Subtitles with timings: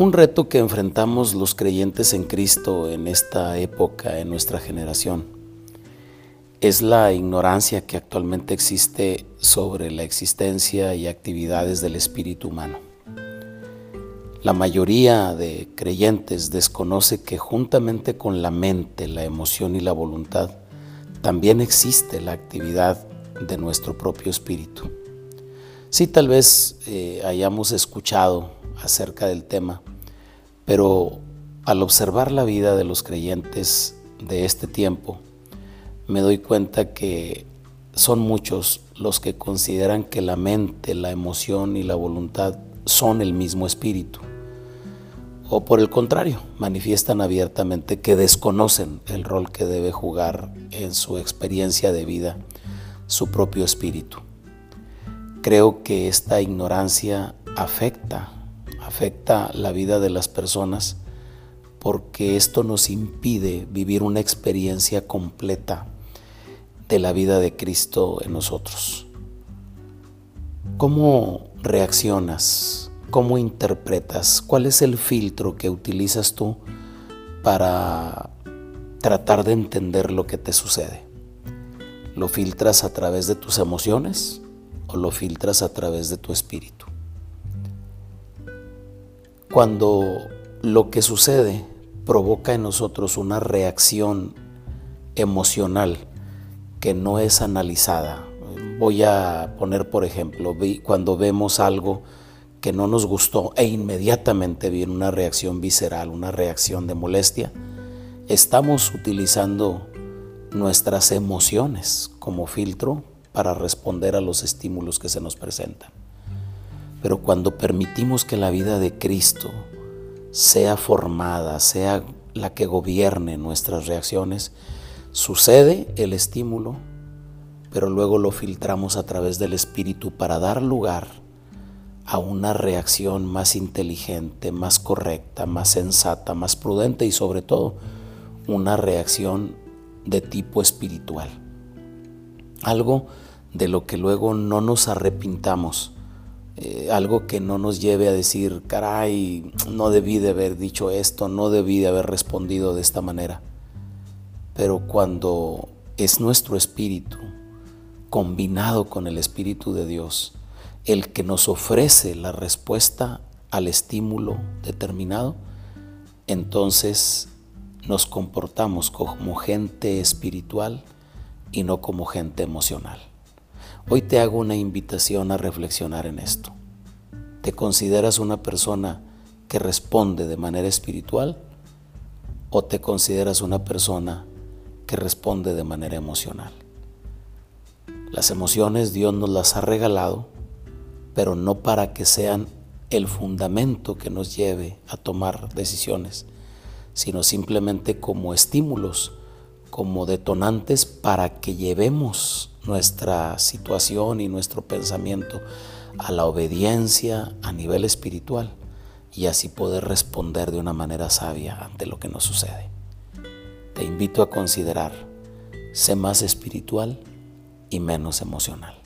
[0.00, 5.26] Un reto que enfrentamos los creyentes en Cristo en esta época, en nuestra generación,
[6.62, 12.78] es la ignorancia que actualmente existe sobre la existencia y actividades del espíritu humano.
[14.42, 20.50] La mayoría de creyentes desconoce que juntamente con la mente, la emoción y la voluntad,
[21.20, 23.06] también existe la actividad
[23.46, 24.90] de nuestro propio espíritu.
[25.90, 29.82] Sí, tal vez eh, hayamos escuchado acerca del tema,
[30.70, 31.18] pero
[31.64, 35.18] al observar la vida de los creyentes de este tiempo,
[36.06, 37.44] me doy cuenta que
[37.92, 43.32] son muchos los que consideran que la mente, la emoción y la voluntad son el
[43.32, 44.20] mismo espíritu.
[45.48, 51.18] O por el contrario, manifiestan abiertamente que desconocen el rol que debe jugar en su
[51.18, 52.36] experiencia de vida
[53.08, 54.18] su propio espíritu.
[55.42, 58.39] Creo que esta ignorancia afecta
[58.90, 60.96] afecta la vida de las personas
[61.78, 65.86] porque esto nos impide vivir una experiencia completa
[66.88, 69.06] de la vida de Cristo en nosotros.
[70.76, 72.90] ¿Cómo reaccionas?
[73.10, 74.42] ¿Cómo interpretas?
[74.42, 76.56] ¿Cuál es el filtro que utilizas tú
[77.44, 78.30] para
[79.00, 81.04] tratar de entender lo que te sucede?
[82.16, 84.42] ¿Lo filtras a través de tus emociones
[84.88, 86.89] o lo filtras a través de tu espíritu?
[89.52, 90.28] Cuando
[90.62, 91.64] lo que sucede
[92.06, 94.34] provoca en nosotros una reacción
[95.16, 95.98] emocional
[96.78, 98.24] que no es analizada.
[98.78, 102.02] Voy a poner, por ejemplo, cuando vemos algo
[102.60, 107.52] que no nos gustó e inmediatamente viene una reacción visceral, una reacción de molestia,
[108.28, 109.88] estamos utilizando
[110.52, 115.90] nuestras emociones como filtro para responder a los estímulos que se nos presentan.
[117.02, 119.50] Pero cuando permitimos que la vida de Cristo
[120.30, 124.52] sea formada, sea la que gobierne nuestras reacciones,
[125.12, 126.76] sucede el estímulo,
[127.72, 131.08] pero luego lo filtramos a través del Espíritu para dar lugar
[132.04, 137.76] a una reacción más inteligente, más correcta, más sensata, más prudente y sobre todo
[138.48, 139.54] una reacción
[140.04, 141.28] de tipo espiritual.
[142.62, 143.06] Algo
[143.54, 145.92] de lo que luego no nos arrepintamos
[146.62, 151.28] eh, algo que no nos lleve a decir, caray, no debí de haber dicho esto,
[151.28, 153.40] no debí de haber respondido de esta manera.
[154.54, 157.16] Pero cuando es nuestro espíritu,
[158.10, 160.34] combinado con el Espíritu de Dios,
[160.84, 165.36] el que nos ofrece la respuesta al estímulo determinado,
[166.26, 167.28] entonces
[167.86, 170.84] nos comportamos como gente espiritual
[171.52, 173.00] y no como gente emocional.
[173.88, 176.52] Hoy te hago una invitación a reflexionar en esto.
[177.40, 179.02] ¿Te consideras una persona
[179.48, 181.38] que responde de manera espiritual
[182.50, 184.26] o te consideras una persona
[184.86, 186.52] que responde de manera emocional?
[188.12, 190.28] Las emociones Dios nos las ha regalado,
[191.14, 192.46] pero no para que sean
[192.90, 196.26] el fundamento que nos lleve a tomar decisiones,
[196.92, 199.12] sino simplemente como estímulos,
[199.70, 205.40] como detonantes para que llevemos nuestra situación y nuestro pensamiento
[205.98, 208.54] a la obediencia a nivel espiritual
[209.12, 212.70] y así poder responder de una manera sabia ante lo que nos sucede.
[213.74, 214.92] Te invito a considerar,
[215.72, 217.00] sé más espiritual
[217.70, 218.79] y menos emocional.